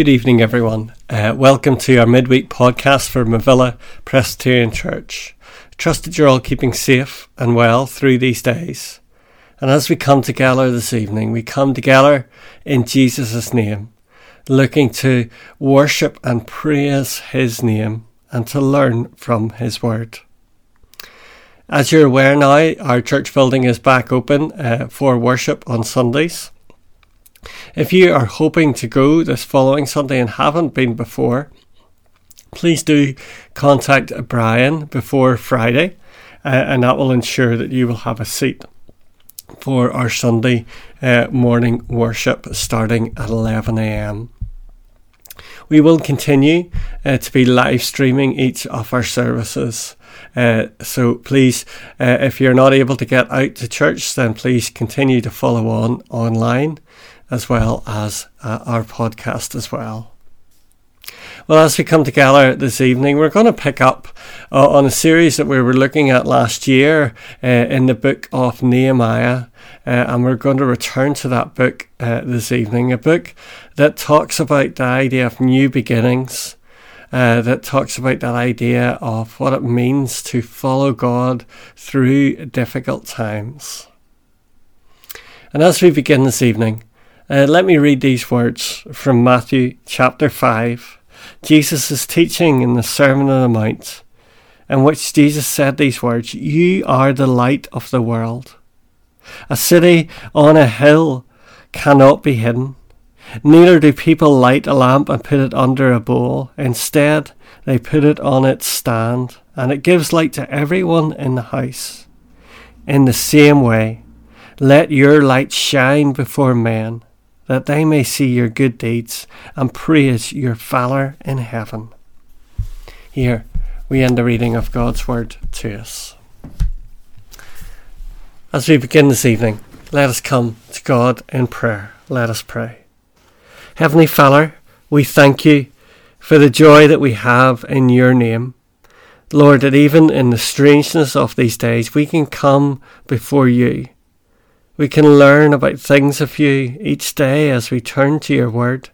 [0.00, 0.94] Good evening, everyone.
[1.10, 3.76] Uh, welcome to our midweek podcast for Mavilla
[4.06, 5.36] Presbyterian Church.
[5.76, 9.00] Trust that you're all keeping safe and well through these days.
[9.60, 12.30] And as we come together this evening, we come together
[12.64, 13.92] in Jesus' name,
[14.48, 15.28] looking to
[15.58, 20.20] worship and praise His name and to learn from His word.
[21.68, 26.52] As you're aware now, our church building is back open uh, for worship on Sundays.
[27.74, 31.50] If you are hoping to go this following Sunday and haven't been before,
[32.52, 33.14] please do
[33.54, 35.96] contact Brian before Friday,
[36.44, 38.64] uh, and that will ensure that you will have a seat
[39.58, 40.64] for our Sunday
[41.02, 44.28] uh, morning worship starting at 11am.
[45.68, 46.70] We will continue
[47.04, 49.96] uh, to be live streaming each of our services.
[50.34, 51.64] Uh, so please,
[52.00, 55.68] uh, if you're not able to get out to church, then please continue to follow
[55.68, 56.78] on online
[57.30, 60.12] as well as uh, our podcast as well.
[61.46, 64.08] Well, as we come together this evening, we're going to pick up
[64.52, 68.28] uh, on a series that we were looking at last year uh, in the book
[68.32, 69.46] of Nehemiah,
[69.86, 72.92] uh, and we're going to return to that book uh, this evening.
[72.92, 73.34] A book
[73.76, 76.56] that talks about the idea of new beginnings,
[77.12, 81.44] uh, that talks about that idea of what it means to follow God
[81.74, 83.88] through difficult times.
[85.52, 86.84] And as we begin this evening,
[87.30, 90.98] uh, let me read these words from Matthew chapter 5.
[91.44, 94.02] Jesus is teaching in the Sermon on the Mount,
[94.68, 98.56] in which Jesus said these words You are the light of the world.
[99.48, 101.24] A city on a hill
[101.70, 102.74] cannot be hidden.
[103.44, 106.50] Neither do people light a lamp and put it under a bowl.
[106.58, 107.30] Instead,
[107.64, 112.08] they put it on its stand, and it gives light to everyone in the house.
[112.88, 114.02] In the same way,
[114.58, 117.04] let your light shine before men
[117.50, 121.88] that they may see your good deeds and praise your Father in heaven.
[123.10, 123.44] Here
[123.88, 126.14] we end the reading of God's Word to us.
[128.52, 129.58] As we begin this evening,
[129.90, 131.92] let us come to God in prayer.
[132.08, 132.82] Let us pray.
[133.74, 134.54] Heavenly Father,
[134.88, 135.66] we thank you
[136.20, 138.54] for the joy that we have in your name.
[139.32, 143.88] Lord, that even in the strangeness of these days, we can come before you
[144.80, 148.88] we can learn about things of you each day as we turn to your word.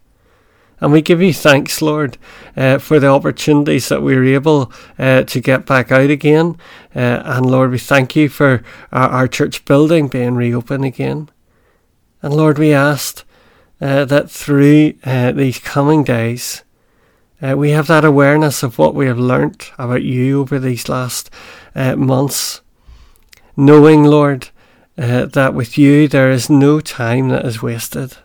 [0.81, 2.17] And we give you thanks, Lord,
[2.57, 6.57] uh, for the opportunities that we're able uh, to get back out again.
[6.93, 11.29] Uh, and Lord, we thank you for our, our, church building being reopened again.
[12.21, 13.23] And Lord, we ask
[13.79, 16.63] uh, that through uh, these coming days,
[17.41, 21.29] uh, we have that awareness of what we have learnt about you over these last
[21.73, 22.59] months.
[23.55, 24.49] Knowing, Lord,
[24.97, 28.17] uh, that with you there is no time that is wasted.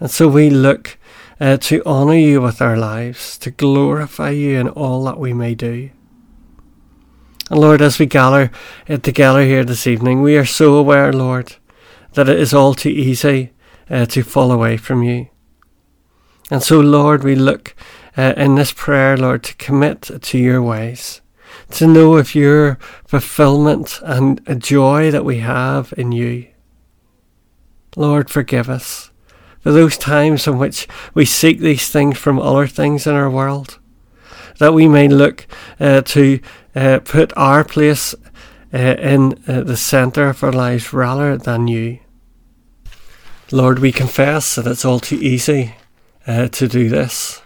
[0.00, 0.98] And so we look
[1.40, 5.54] uh, to honour you with our lives, to glorify you in all that we may
[5.54, 5.90] do.
[7.50, 8.50] And Lord, as we gather
[8.88, 11.56] uh, together here this evening, we are so aware, Lord,
[12.14, 13.52] that it is all too easy
[13.90, 15.28] uh, to fall away from you.
[16.50, 17.74] And so, Lord, we look
[18.16, 21.21] uh, in this prayer, Lord, to commit to your ways
[21.72, 26.48] to know of your fulfillment and a joy that we have in you.
[27.96, 29.10] Lord, forgive us
[29.62, 33.78] for those times in which we seek these things from other things in our world,
[34.58, 35.46] that we may look
[35.78, 36.40] uh, to
[36.74, 38.14] uh, put our place
[38.74, 42.00] uh, in uh, the centre of our lives rather than you.
[43.52, 45.74] Lord, we confess that it's all too easy
[46.26, 47.42] uh, to do this.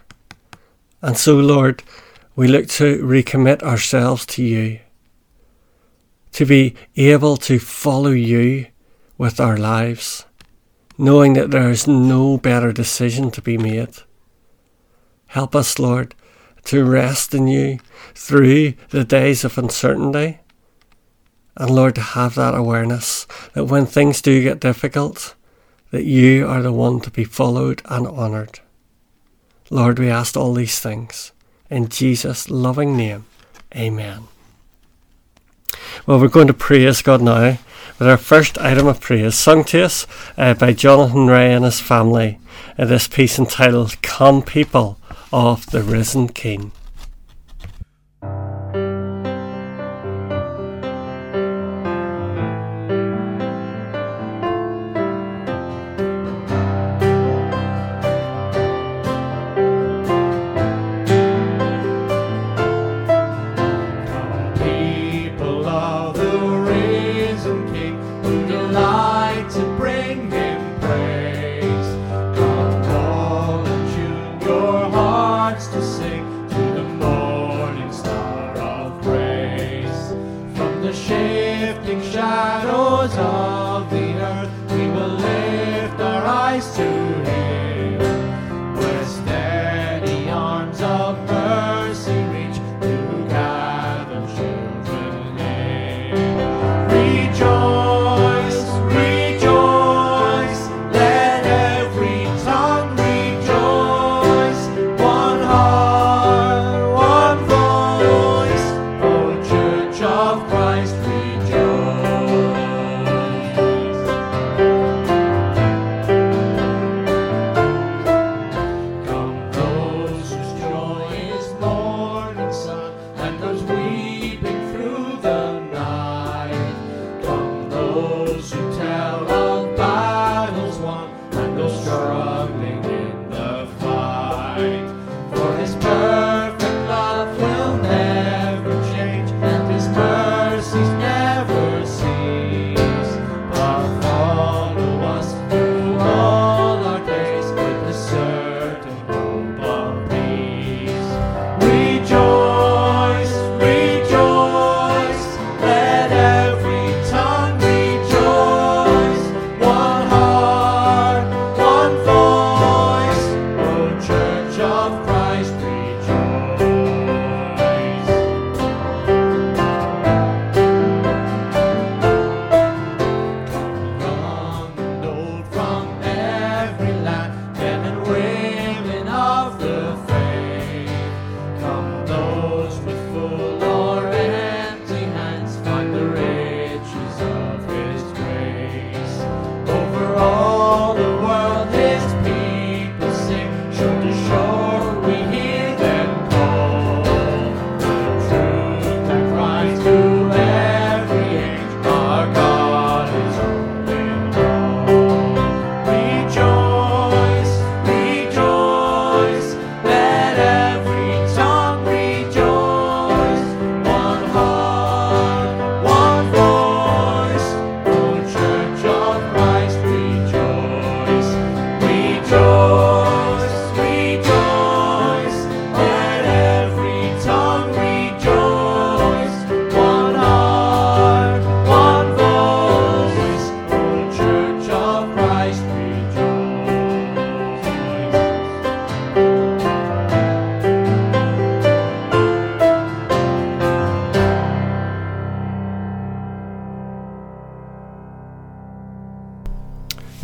[1.03, 1.83] And so, Lord,
[2.37, 4.79] we look to recommit ourselves to you,
[6.33, 8.67] to be able to follow you
[9.17, 10.27] with our lives,
[10.99, 13.89] knowing that there is no better decision to be made.
[15.29, 16.15] Help us, Lord,
[16.65, 17.79] to rest in you
[18.15, 20.41] through the days of uncertainty.
[21.57, 25.35] And Lord, to have that awareness that when things do get difficult,
[25.91, 28.61] that you are the one to be followed and honoured.
[29.71, 31.33] Lord, we ask all these things
[31.71, 33.27] in Jesus' loving name.
[33.75, 34.25] Amen.
[36.07, 37.59] Well, we're going to praise God now
[37.99, 41.81] with our first item of praise, sung to us uh, by Jonathan Ray and his
[41.81, 42.39] family.
[42.79, 44.99] Uh, this piece entitled Come People
[45.33, 46.73] of the Risen King.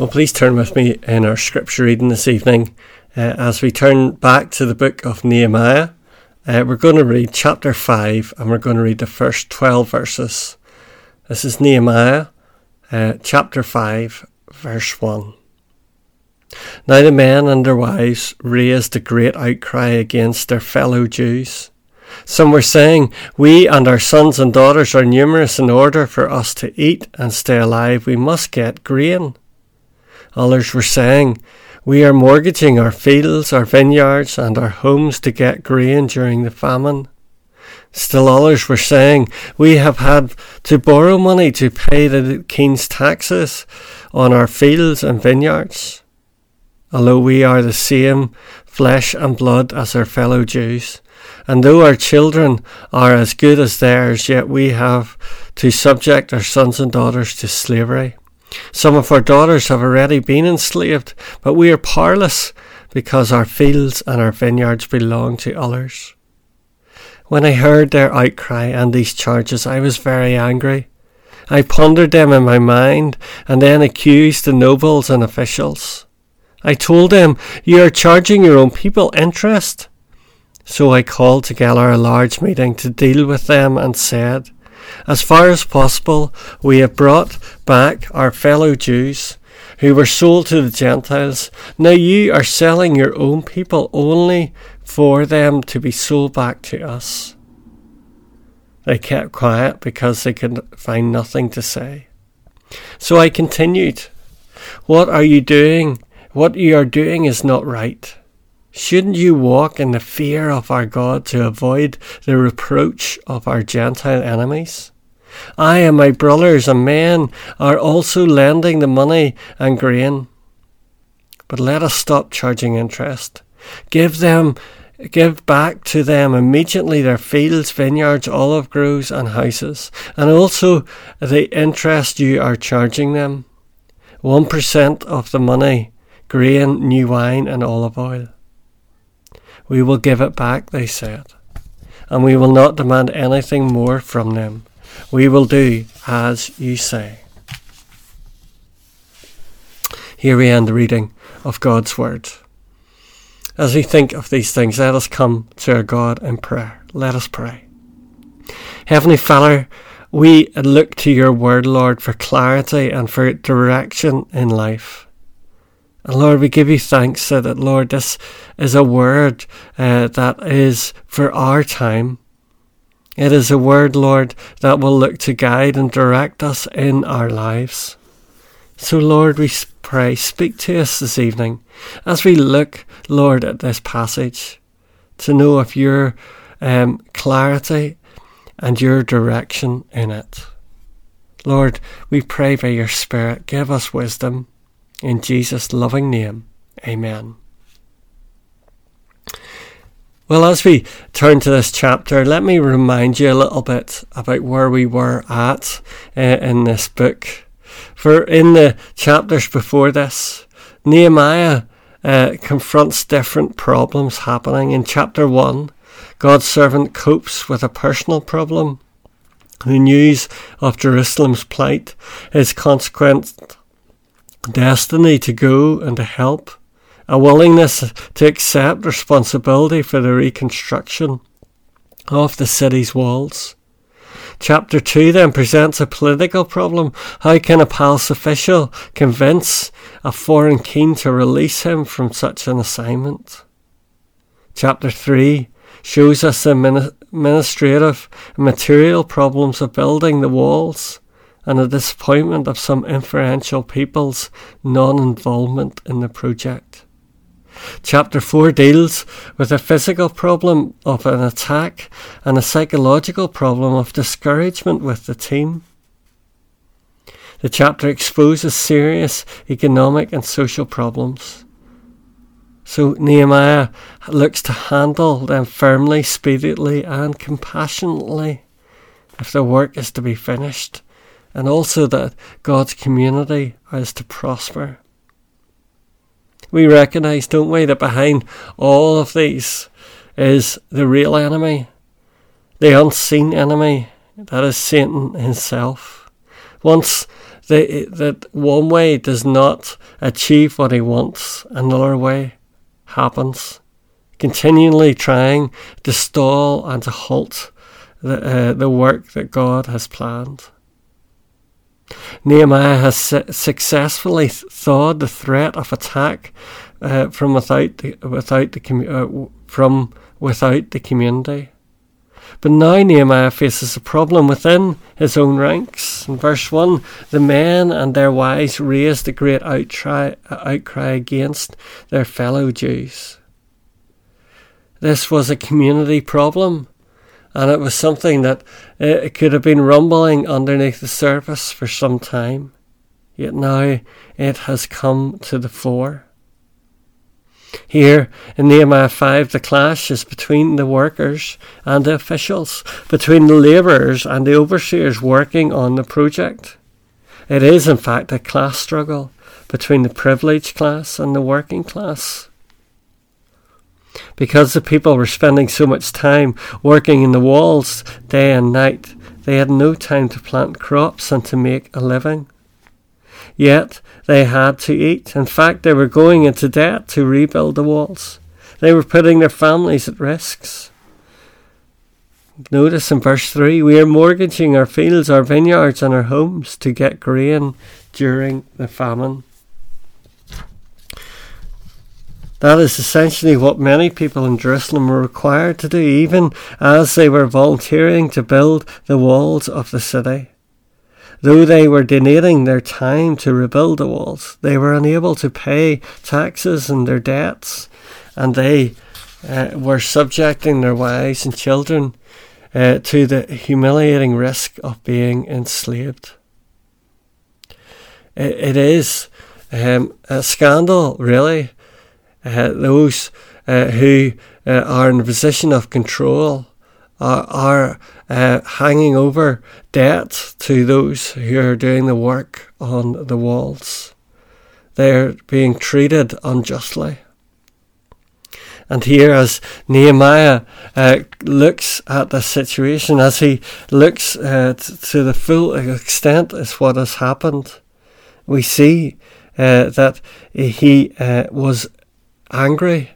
[0.03, 2.75] Well, please turn with me in our scripture reading this evening
[3.15, 5.91] uh, as we turn back to the book of Nehemiah.
[6.45, 9.89] Uh, we're going to read chapter 5 and we're going to read the first 12
[9.89, 10.57] verses.
[11.29, 12.27] This is Nehemiah
[12.91, 15.35] uh, chapter 5, verse 1.
[16.85, 21.71] Now the men and their wives raised a great outcry against their fellow Jews.
[22.25, 26.53] Some were saying, We and our sons and daughters are numerous in order for us
[26.55, 28.05] to eat and stay alive.
[28.05, 29.37] We must get grain.
[30.35, 31.37] Others were saying,
[31.85, 36.51] We are mortgaging our fields, our vineyards, and our homes to get grain during the
[36.51, 37.07] famine.
[37.91, 43.67] Still others were saying, We have had to borrow money to pay the king's taxes
[44.11, 46.01] on our fields and vineyards.
[46.91, 48.31] Although we are the same
[48.65, 51.01] flesh and blood as our fellow Jews,
[51.47, 52.59] and though our children
[52.91, 55.17] are as good as theirs, yet we have
[55.55, 58.15] to subject our sons and daughters to slavery.
[58.71, 62.53] Some of our daughters have already been enslaved, but we are powerless
[62.91, 66.15] because our fields and our vineyards belong to others.
[67.27, 70.87] When I heard their outcry and these charges, I was very angry.
[71.49, 73.17] I pondered them in my mind
[73.47, 76.05] and then accused the nobles and officials.
[76.63, 79.89] I told them, You are charging your own people interest.
[80.65, 84.49] So I called together a large meeting to deal with them and said,
[85.07, 89.37] as far as possible, we have brought back our fellow Jews
[89.79, 91.51] who were sold to the Gentiles.
[91.77, 96.81] Now you are selling your own people only for them to be sold back to
[96.81, 97.35] us.
[98.85, 102.07] They kept quiet because they could find nothing to say.
[102.97, 104.07] So I continued,
[104.85, 106.01] What are you doing?
[106.31, 108.15] What you are doing is not right.
[108.75, 113.61] Shouldn't you walk in the fear of our God to avoid the reproach of our
[113.61, 114.91] Gentile enemies?
[115.59, 120.27] I and my brothers and men are also lending the money and grain.
[121.47, 123.43] But let us stop charging interest.
[123.91, 124.55] Give them
[125.11, 130.83] give back to them immediately their fields, vineyards, olive groves, and houses, and also
[131.19, 133.45] the interest you are charging them.
[134.21, 135.91] One percent of the money,
[136.27, 138.32] grain, new wine, and olive oil.
[139.67, 141.25] We will give it back, they said,
[142.09, 144.65] and we will not demand anything more from them.
[145.11, 147.19] We will do as you say.
[150.17, 152.29] Here we end the reading of God's Word.
[153.57, 156.81] As we think of these things, let us come to our God in prayer.
[156.93, 157.65] Let us pray.
[158.85, 159.67] Heavenly Father,
[160.11, 165.07] we look to your Word, Lord, for clarity and for direction in life.
[166.05, 168.17] And Lord, we give you thanks that, Lord, this
[168.57, 169.45] is a word
[169.77, 172.17] uh, that is for our time.
[173.15, 177.29] It is a word, Lord, that will look to guide and direct us in our
[177.29, 177.95] lives.
[178.75, 179.49] So, Lord, we
[179.81, 181.63] pray, speak to us this evening
[182.05, 184.59] as we look, Lord, at this passage
[185.19, 186.15] to know of your
[186.59, 187.97] um, clarity
[188.59, 190.47] and your direction in it.
[191.45, 191.79] Lord,
[192.09, 194.47] we pray by your Spirit, give us wisdom
[195.03, 196.47] in Jesus' loving name,
[196.87, 197.35] amen.
[200.29, 204.41] Well, as we turn to this chapter, let me remind you a little bit about
[204.41, 205.81] where we were at
[206.15, 207.27] uh, in this book.
[207.93, 210.47] For in the chapters before this,
[210.85, 211.63] Nehemiah
[212.03, 214.71] uh, confronts different problems happening.
[214.71, 215.69] In chapter 1,
[216.19, 218.79] God's servant copes with a personal problem.
[219.65, 220.29] The news
[220.61, 221.95] of Jerusalem's plight
[222.33, 223.57] is consequent
[224.51, 226.51] destiny to go and to help,
[227.07, 231.19] a willingness to accept responsibility for the reconstruction
[232.07, 233.55] of the city's walls.
[234.39, 236.91] Chapter 2 then presents a political problem.
[237.21, 239.71] How can a palace official convince
[240.03, 243.43] a foreign king to release him from such an assignment?
[244.53, 245.47] Chapter 3
[245.81, 250.99] shows us the administrative and material problems of building the walls
[251.45, 254.29] and the disappointment of some influential people's
[254.63, 256.85] non involvement in the project.
[257.83, 259.05] Chapter 4 deals
[259.37, 261.91] with a physical problem of an attack
[262.25, 265.63] and a psychological problem of discouragement with the team.
[267.41, 271.43] The chapter exposes serious economic and social problems.
[272.63, 273.69] So Nehemiah
[274.07, 278.43] looks to handle them firmly, speedily, and compassionately
[279.19, 280.81] if the work is to be finished
[281.33, 282.13] and also that
[282.43, 284.79] God's community is to prosper.
[286.51, 288.25] We recognise, don't we, that behind
[288.57, 289.69] all of these
[290.15, 291.67] is the real enemy,
[292.59, 296.11] the unseen enemy, that is Satan himself.
[296.61, 297.07] Once
[297.47, 302.35] the, that one way does not achieve what he wants, another way
[302.85, 303.59] happens.
[304.19, 305.51] Continually trying
[305.83, 307.51] to stall and to halt
[308.01, 310.45] the, uh, the work that God has planned.
[312.25, 316.33] Nehemiah has su- successfully thawed the threat of attack
[316.81, 321.49] uh, from without the, without the com- uh, from without the community.
[322.41, 326.07] But now Nehemiah faces a problem within his own ranks.
[326.07, 331.55] In verse 1, the men and their wives raised a great outcry, outcry against
[331.89, 333.17] their fellow Jews.
[334.79, 336.67] This was a community problem
[337.33, 338.41] and it was something that
[338.79, 342.53] uh, it could have been rumbling underneath the surface for some time,
[343.15, 343.79] yet now
[344.17, 346.05] it has come to the fore.
[347.67, 353.35] Here in Nehemiah 5, the clash is between the workers and the officials, between the
[353.35, 356.57] labourers and the overseers working on the project.
[357.29, 359.11] It is, in fact, a class struggle
[359.47, 362.29] between the privileged class and the working class.
[364.15, 368.95] Because the people were spending so much time working in the walls day and night,
[369.23, 372.27] they had no time to plant crops and to make a living.
[373.35, 375.15] Yet they had to eat.
[375.15, 378.19] In fact, they were going into debt to rebuild the walls.
[378.59, 380.71] They were putting their families at risks.
[382.51, 386.71] Notice in verse 3 we are mortgaging our fields, our vineyards, and our homes to
[386.71, 387.53] get grain
[387.91, 389.23] during the famine.
[392.43, 397.07] That is essentially what many people in Jerusalem were required to do, even as they
[397.07, 400.27] were volunteering to build the walls of the city.
[401.21, 405.77] Though they were donating their time to rebuild the walls, they were unable to pay
[406.03, 407.69] taxes and their debts,
[408.17, 408.75] and they
[409.25, 411.95] uh, were subjecting their wives and children
[412.53, 416.11] uh, to the humiliating risk of being enslaved.
[418.17, 419.07] it, it is
[419.53, 421.51] um, a scandal, really,
[422.23, 423.11] those
[423.47, 424.13] uh, who
[424.45, 426.47] uh, are in a position of control
[426.99, 433.17] are, are uh, hanging over debt to those who are doing the work on the
[433.17, 433.93] walls.
[434.75, 436.99] They're being treated unjustly.
[438.69, 440.41] And here, as Nehemiah
[440.75, 446.77] uh, looks at the situation, as he looks uh, to the full extent of what
[446.77, 447.59] has happened,
[448.25, 448.95] we see
[449.37, 449.99] uh, that
[450.31, 451.67] he uh, was
[452.33, 452.91] angry.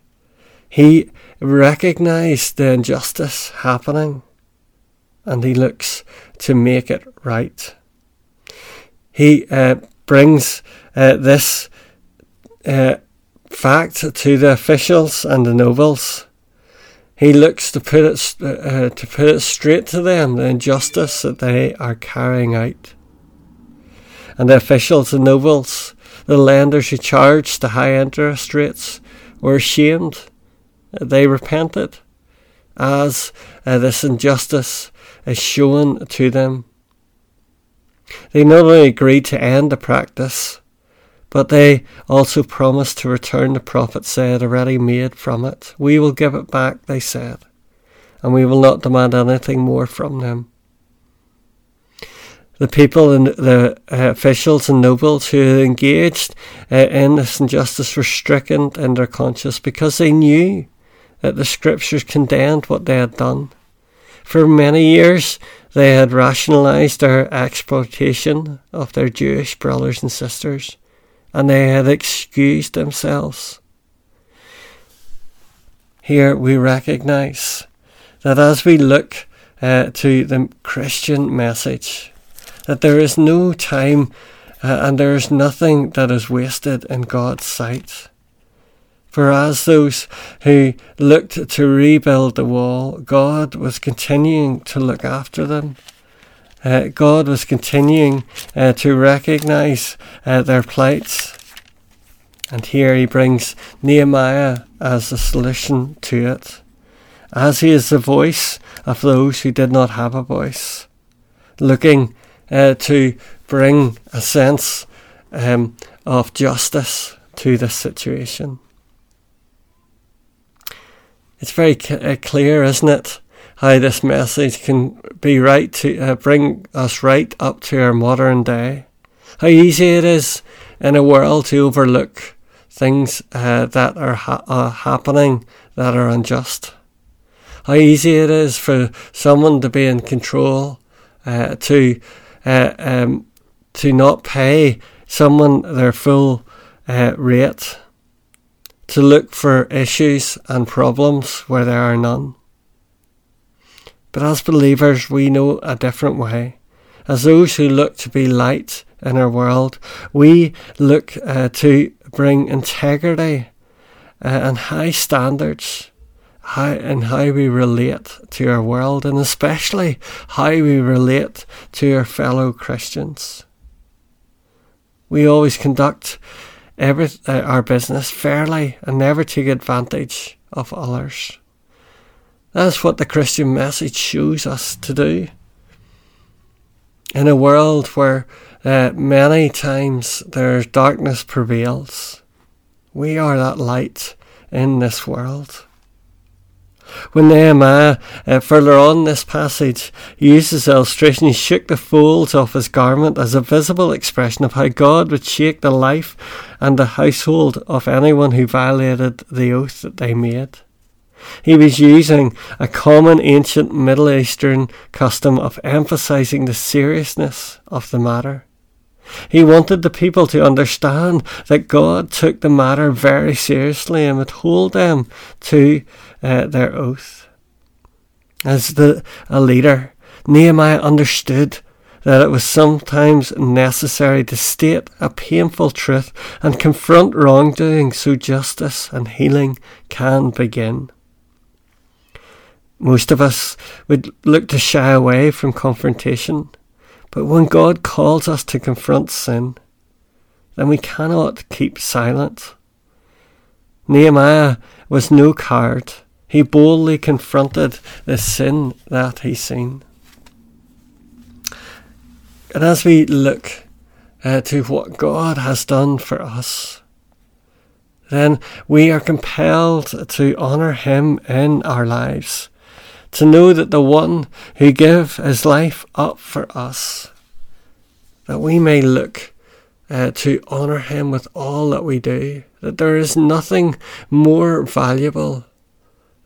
[0.67, 4.23] He recognized the injustice happening
[5.27, 6.03] and he looks
[6.39, 7.75] to make it right.
[9.11, 9.75] He uh,
[10.05, 10.63] brings
[10.95, 11.69] uh, this
[12.65, 12.95] uh,
[13.49, 16.27] fact to the officials and the nobles.
[17.15, 21.39] He looks to put it uh, to put it straight to them the injustice that
[21.39, 22.93] they are carrying out.
[24.37, 29.01] And the officials and nobles, the lenders who charge the high interest rates,
[29.41, 30.29] were ashamed.
[30.91, 31.99] They repented
[32.77, 33.33] as
[33.65, 34.91] uh, this injustice
[35.25, 36.65] is shown to them.
[38.31, 40.61] They not only agreed to end the practice,
[41.29, 45.75] but they also promised to return the profit said already made from it.
[45.77, 47.39] We will give it back, they said,
[48.21, 50.49] and we will not demand anything more from them.
[52.59, 56.33] The people and the uh, officials and nobles who engaged
[56.71, 60.65] uh, in this injustice were stricken in their conscience because they knew
[61.21, 63.51] that the scriptures condemned what they had done.
[64.23, 65.39] For many years,
[65.73, 70.77] they had rationalized their exploitation of their Jewish brothers and sisters,
[71.33, 73.59] and they had excused themselves.
[76.01, 77.67] Here we recognize
[78.21, 79.27] that as we look
[79.61, 82.11] uh, to the Christian message,
[82.67, 84.11] that there is no time
[84.63, 88.09] uh, and there is nothing that is wasted in God's sight.
[89.07, 90.07] For as those
[90.43, 95.75] who looked to rebuild the wall, God was continuing to look after them.
[96.63, 98.25] Uh, God was continuing
[98.55, 101.35] uh, to recognize uh, their plights.
[102.51, 106.61] And here he brings Nehemiah as the solution to it,
[107.33, 110.87] as he is the voice of those who did not have a voice,
[111.59, 112.13] looking
[112.51, 113.15] uh, to
[113.47, 114.85] bring a sense
[115.31, 118.59] um, of justice to this situation.
[121.39, 123.21] It's very c- uh, clear, isn't it,
[123.57, 128.43] how this message can be right to uh, bring us right up to our modern
[128.43, 128.85] day.
[129.39, 130.41] How easy it is
[130.79, 132.35] in a world to overlook
[132.69, 136.73] things uh, that are ha- uh, happening that are unjust.
[137.65, 140.79] How easy it is for someone to be in control,
[141.25, 141.99] uh, to
[142.47, 143.27] uh, um,
[143.73, 146.45] to not pay someone their full
[146.87, 147.77] uh, rate,
[148.87, 152.35] to look for issues and problems where there are none.
[154.13, 156.57] But as believers, we know a different way.
[157.05, 159.77] As those who look to be light in our world,
[160.13, 163.49] we look uh, to bring integrity
[164.23, 165.91] uh, and high standards
[166.47, 172.05] how, in how we relate to our world and especially how we relate to our
[172.05, 173.45] fellow Christians.
[175.09, 176.17] We always conduct
[176.77, 181.37] every, uh, our business fairly and never take advantage of others.
[182.53, 185.27] That's what the Christian message shows us to do.
[187.13, 188.25] In a world where
[188.63, 192.23] uh, many times there's darkness prevails,
[192.93, 194.15] we are that light
[194.49, 195.66] in this world.
[197.11, 202.67] When Nehemiah, uh, further on this passage, uses illustration, he shook the folds off his
[202.67, 206.17] garment as a visible expression of how God would shake the life
[206.59, 210.59] and the household of anyone who violated the oath that they made.
[211.43, 217.99] He was using a common ancient Middle Eastern custom of emphasizing the seriousness of the
[217.99, 218.46] matter.
[219.29, 224.31] He wanted the people to understand that God took the matter very seriously and would
[224.31, 225.07] hold them
[225.41, 225.81] to
[226.21, 227.27] uh, their oath.
[228.45, 229.93] As the, a leader,
[230.27, 231.59] Nehemiah understood
[232.03, 238.91] that it was sometimes necessary to state a painful truth and confront wrongdoing so justice
[238.93, 239.57] and healing
[239.89, 240.89] can begin.
[242.79, 246.49] Most of us would look to shy away from confrontation,
[247.11, 249.55] but when God calls us to confront sin,
[250.55, 252.55] then we cannot keep silent.
[253.87, 254.57] Nehemiah
[254.89, 255.93] was no coward.
[256.27, 259.83] He boldly confronted the sin that he seen.
[262.53, 263.65] And as we look
[264.23, 266.81] uh, to what God has done for us,
[268.09, 272.49] then we are compelled to honour Him in our lives,
[273.11, 277.11] to know that the one who gave His life up for us,
[278.25, 279.33] that we may look
[279.89, 283.75] uh, to honour Him with all that we do, that there is nothing
[284.09, 285.45] more valuable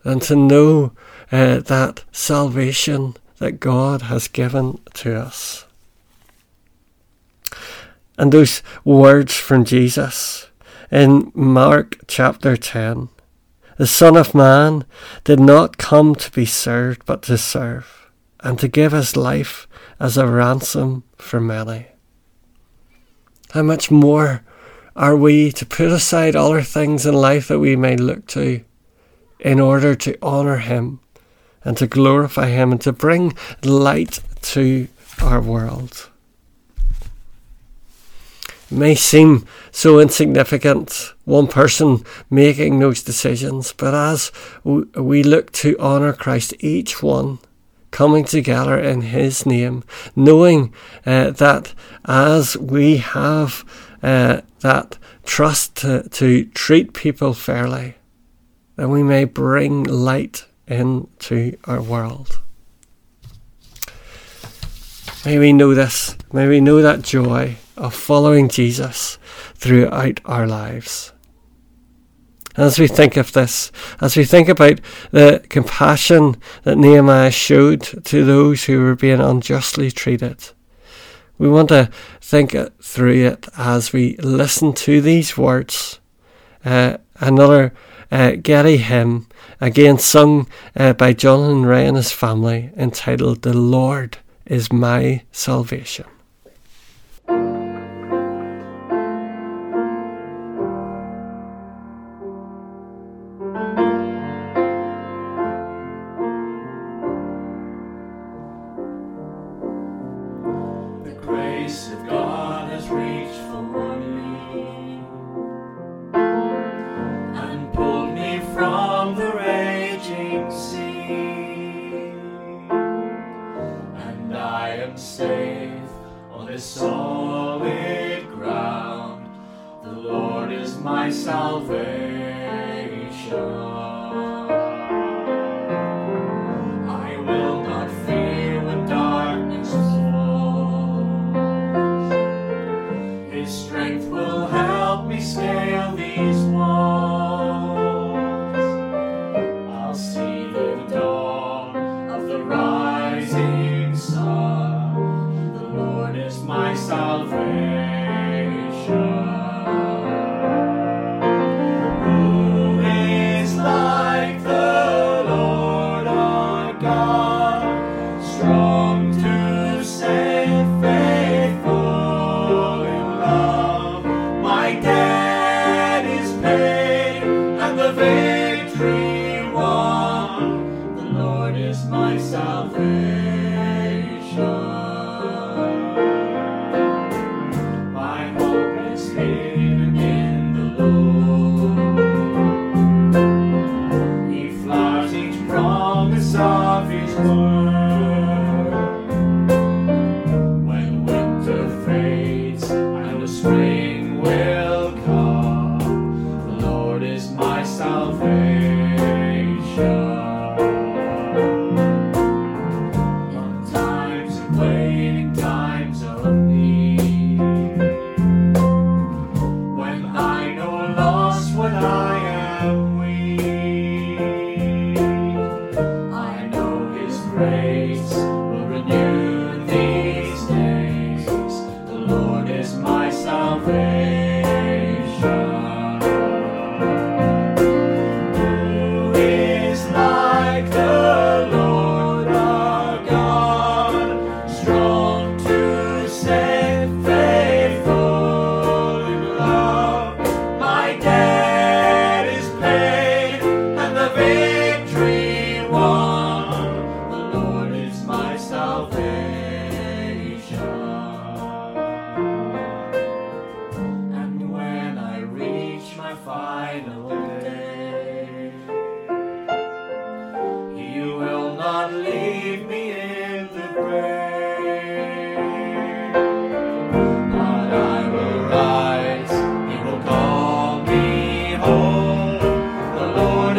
[0.04, 0.92] and to know
[1.30, 5.66] uh, that salvation that God has given to us.
[8.18, 10.48] And those words from Jesus
[10.90, 13.08] in Mark chapter 10
[13.78, 14.84] The Son of Man
[15.24, 19.66] did not come to be served, but to serve, and to give his life
[19.98, 21.86] as a ransom for many.
[23.52, 24.44] How much more
[24.94, 28.64] are we to put aside other things in life that we may look to
[29.40, 31.00] in order to honour Him
[31.64, 34.88] and to glorify Him and to bring light to
[35.20, 36.10] our world.
[38.72, 44.32] May seem so insignificant, one person making those decisions, but as
[44.64, 47.38] we look to honour Christ, each one
[47.90, 49.84] coming together in His name,
[50.16, 50.72] knowing
[51.04, 51.74] uh, that
[52.06, 53.62] as we have
[54.02, 57.96] uh, that trust to, to treat people fairly,
[58.76, 62.40] that we may bring light into our world.
[65.26, 66.16] May we know this.
[66.32, 69.18] May we know that joy of following Jesus
[69.54, 71.12] throughout our lives.
[72.56, 78.24] As we think of this, as we think about the compassion that Nehemiah showed to
[78.24, 80.50] those who were being unjustly treated,
[81.38, 81.90] we want to
[82.20, 85.98] think through it as we listen to these words.
[86.64, 87.74] Uh, another
[88.12, 89.26] uh, Getty hymn,
[89.60, 96.11] again sung uh, by Jonathan Ray and his family, entitled The Lord is My Salvation.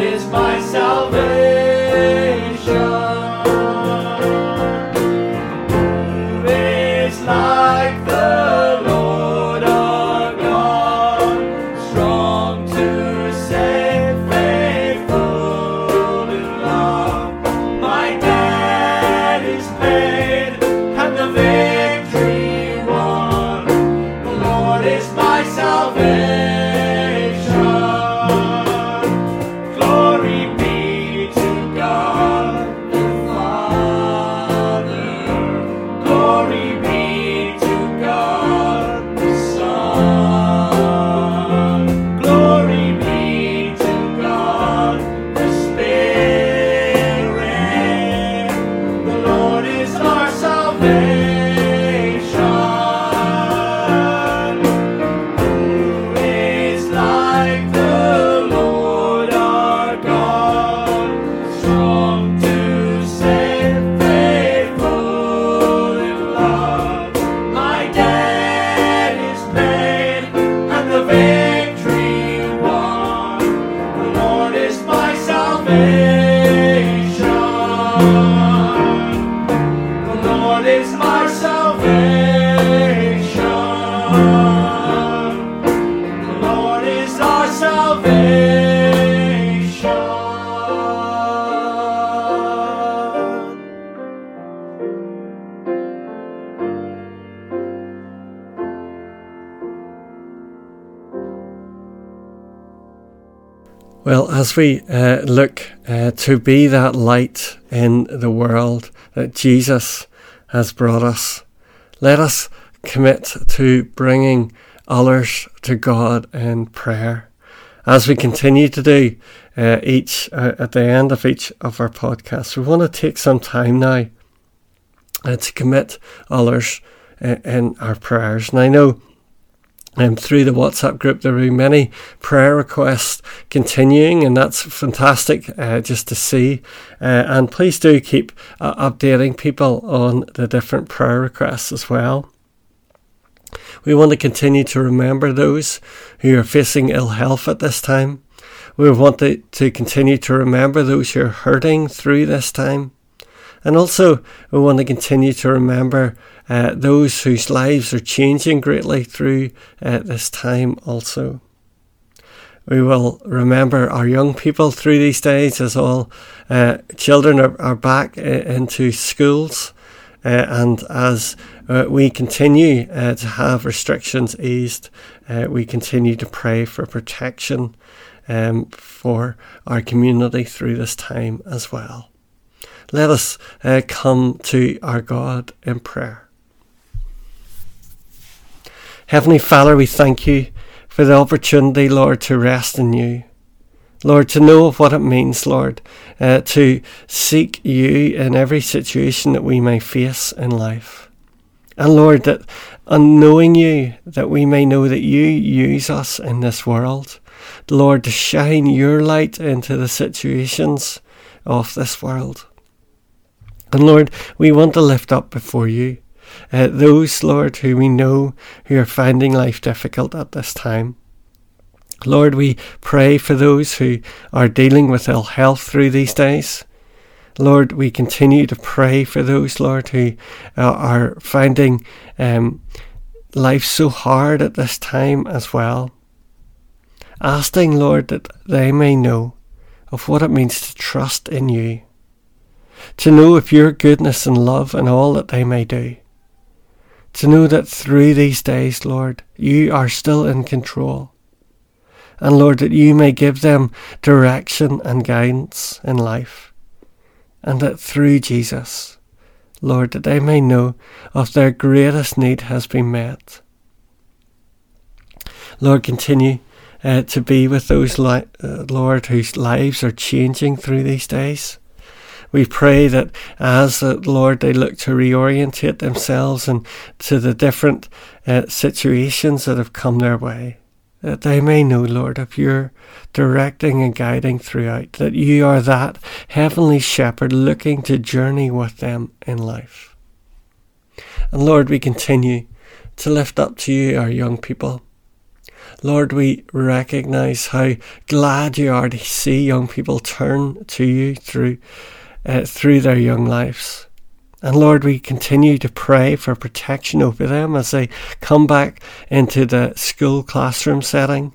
[0.04, 1.43] Well,
[104.44, 110.06] as we uh, look uh, to be that light in the world that Jesus
[110.48, 111.42] has brought us,
[112.02, 112.50] let us
[112.82, 114.52] commit to bringing
[114.86, 117.30] others to God in prayer.
[117.86, 119.16] As we continue to do
[119.56, 123.16] uh, each uh, at the end of each of our podcasts, we want to take
[123.16, 124.08] some time now
[125.24, 126.82] uh, to commit others
[127.22, 128.50] uh, in our prayers.
[128.50, 129.00] And I know
[129.96, 135.80] um, through the WhatsApp group, there are many prayer requests continuing, and that's fantastic uh,
[135.80, 136.62] just to see.
[137.00, 142.30] Uh, and please do keep uh, updating people on the different prayer requests as well.
[143.84, 145.80] We want to continue to remember those
[146.20, 148.22] who are facing ill health at this time.
[148.76, 152.92] We want to, to continue to remember those who are hurting through this time.
[153.64, 156.16] And also, we want to continue to remember
[156.48, 159.50] uh, those whose lives are changing greatly through
[159.80, 161.40] uh, this time also.
[162.66, 166.10] we will remember our young people through these days as all
[166.48, 169.72] uh, children are, are back into schools.
[170.24, 171.36] Uh, and as
[171.68, 174.88] uh, we continue uh, to have restrictions eased,
[175.28, 177.74] uh, we continue to pray for protection
[178.26, 182.13] um, for our community through this time as well.
[182.94, 186.28] Let us uh, come to our God in prayer.
[189.08, 190.52] Heavenly Father, we thank you
[190.86, 193.24] for the opportunity, Lord, to rest in you.
[194.04, 195.82] Lord, to know of what it means, Lord,
[196.20, 201.10] uh, to seek you in every situation that we may face in life.
[201.76, 202.42] And Lord, that
[202.86, 207.18] on knowing you, that we may know that you use us in this world,
[207.68, 211.00] Lord, to shine your light into the situations
[211.44, 212.46] of this world.
[213.74, 215.98] And Lord, we want to lift up before you
[216.52, 218.34] uh, those, Lord, who we know
[218.66, 220.94] who are finding life difficult at this time.
[222.06, 223.98] Lord, we pray for those who
[224.32, 226.64] are dealing with ill health through these days.
[227.36, 230.12] Lord, we continue to pray for those, Lord, who
[230.56, 231.84] uh, are finding
[232.16, 232.62] um,
[233.34, 235.90] life so hard at this time as well.
[237.20, 239.34] Asking, Lord, that they may know
[239.90, 241.82] of what it means to trust in you,
[243.04, 245.94] to know of your goodness and love in all that they may do
[247.12, 251.12] to know that through these days, Lord, you are still in control.
[252.18, 256.54] And Lord, that you may give them direction and guidance in life.
[257.42, 258.96] And that through Jesus,
[259.60, 260.74] Lord, that they may know
[261.12, 263.42] of their greatest need has been met.
[265.60, 266.38] Lord, continue
[266.82, 271.58] uh, to be with those, li- uh, Lord, whose lives are changing through these days.
[272.34, 276.66] We pray that as the Lord they look to reorientate themselves and
[276.98, 277.88] to the different
[278.26, 280.56] uh, situations that have come their way,
[281.00, 282.72] that they may know, Lord, of your
[283.12, 289.12] directing and guiding throughout, that you are that heavenly shepherd looking to journey with them
[289.24, 289.94] in life.
[291.30, 292.48] And Lord, we continue
[292.96, 294.82] to lift up to you our young people.
[295.84, 297.74] Lord, we recognize how
[298.08, 301.58] glad you are to see young people turn to you through
[302.26, 303.86] uh, through their young lives.
[304.42, 307.88] And Lord, we continue to pray for protection over them as they
[308.20, 311.34] come back into the school classroom setting.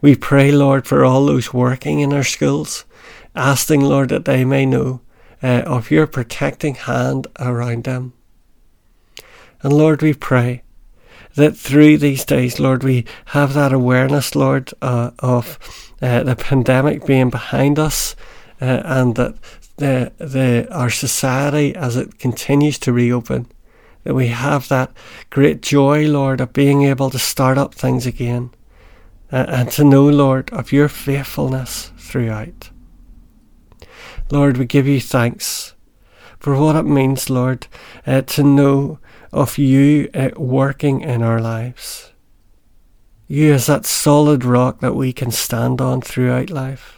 [0.00, 2.86] We pray, Lord, for all those working in our schools,
[3.34, 5.02] asking, Lord, that they may know
[5.42, 8.14] uh, of your protecting hand around them.
[9.62, 10.62] And Lord, we pray
[11.34, 15.58] that through these days, Lord, we have that awareness, Lord, uh, of
[16.00, 18.16] uh, the pandemic being behind us
[18.60, 19.36] uh, and that
[19.78, 23.50] the, the, our society as it continues to reopen,
[24.04, 24.92] that we have that
[25.30, 28.50] great joy, Lord, of being able to start up things again
[29.32, 32.70] uh, and to know, Lord, of your faithfulness throughout.
[34.30, 35.74] Lord, we give you thanks
[36.38, 37.66] for what it means, Lord,
[38.06, 38.98] uh, to know
[39.32, 42.12] of you uh, working in our lives.
[43.26, 46.97] You as that solid rock that we can stand on throughout life.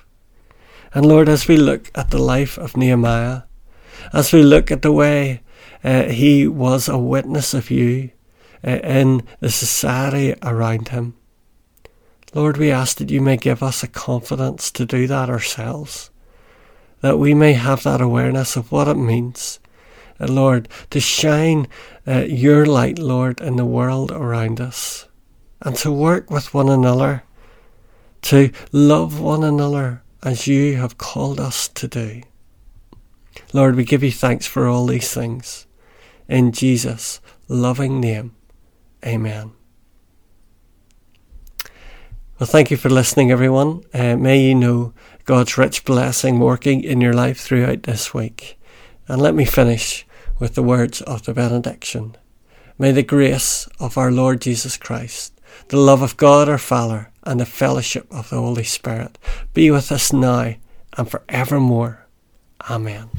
[0.93, 3.43] And Lord, as we look at the life of Nehemiah,
[4.13, 5.41] as we look at the way
[5.85, 8.11] uh, he was a witness of you
[8.67, 11.15] uh, in the society around him,
[12.35, 16.11] Lord, we ask that you may give us a confidence to do that ourselves,
[17.03, 19.61] that we may have that awareness of what it means,
[20.19, 21.69] uh, Lord, to shine
[22.07, 25.07] uh, your light, Lord, in the world around us,
[25.61, 27.23] and to work with one another,
[28.23, 32.23] to love one another as you have called us to do.
[33.53, 35.67] Lord, we give you thanks for all these things.
[36.29, 38.35] In Jesus' loving name,
[39.05, 39.53] amen.
[42.39, 43.83] Well, thank you for listening, everyone.
[43.93, 48.59] Uh, may you know God's rich blessing working in your life throughout this week.
[49.09, 50.07] And let me finish
[50.39, 52.17] with the words of the benediction.
[52.79, 57.41] May the grace of our Lord Jesus Christ, the love of God our Father, and
[57.41, 59.19] the fellowship of the Holy Spirit
[59.55, 60.55] be with us now
[60.97, 62.07] and forevermore.
[62.69, 63.11] Amen.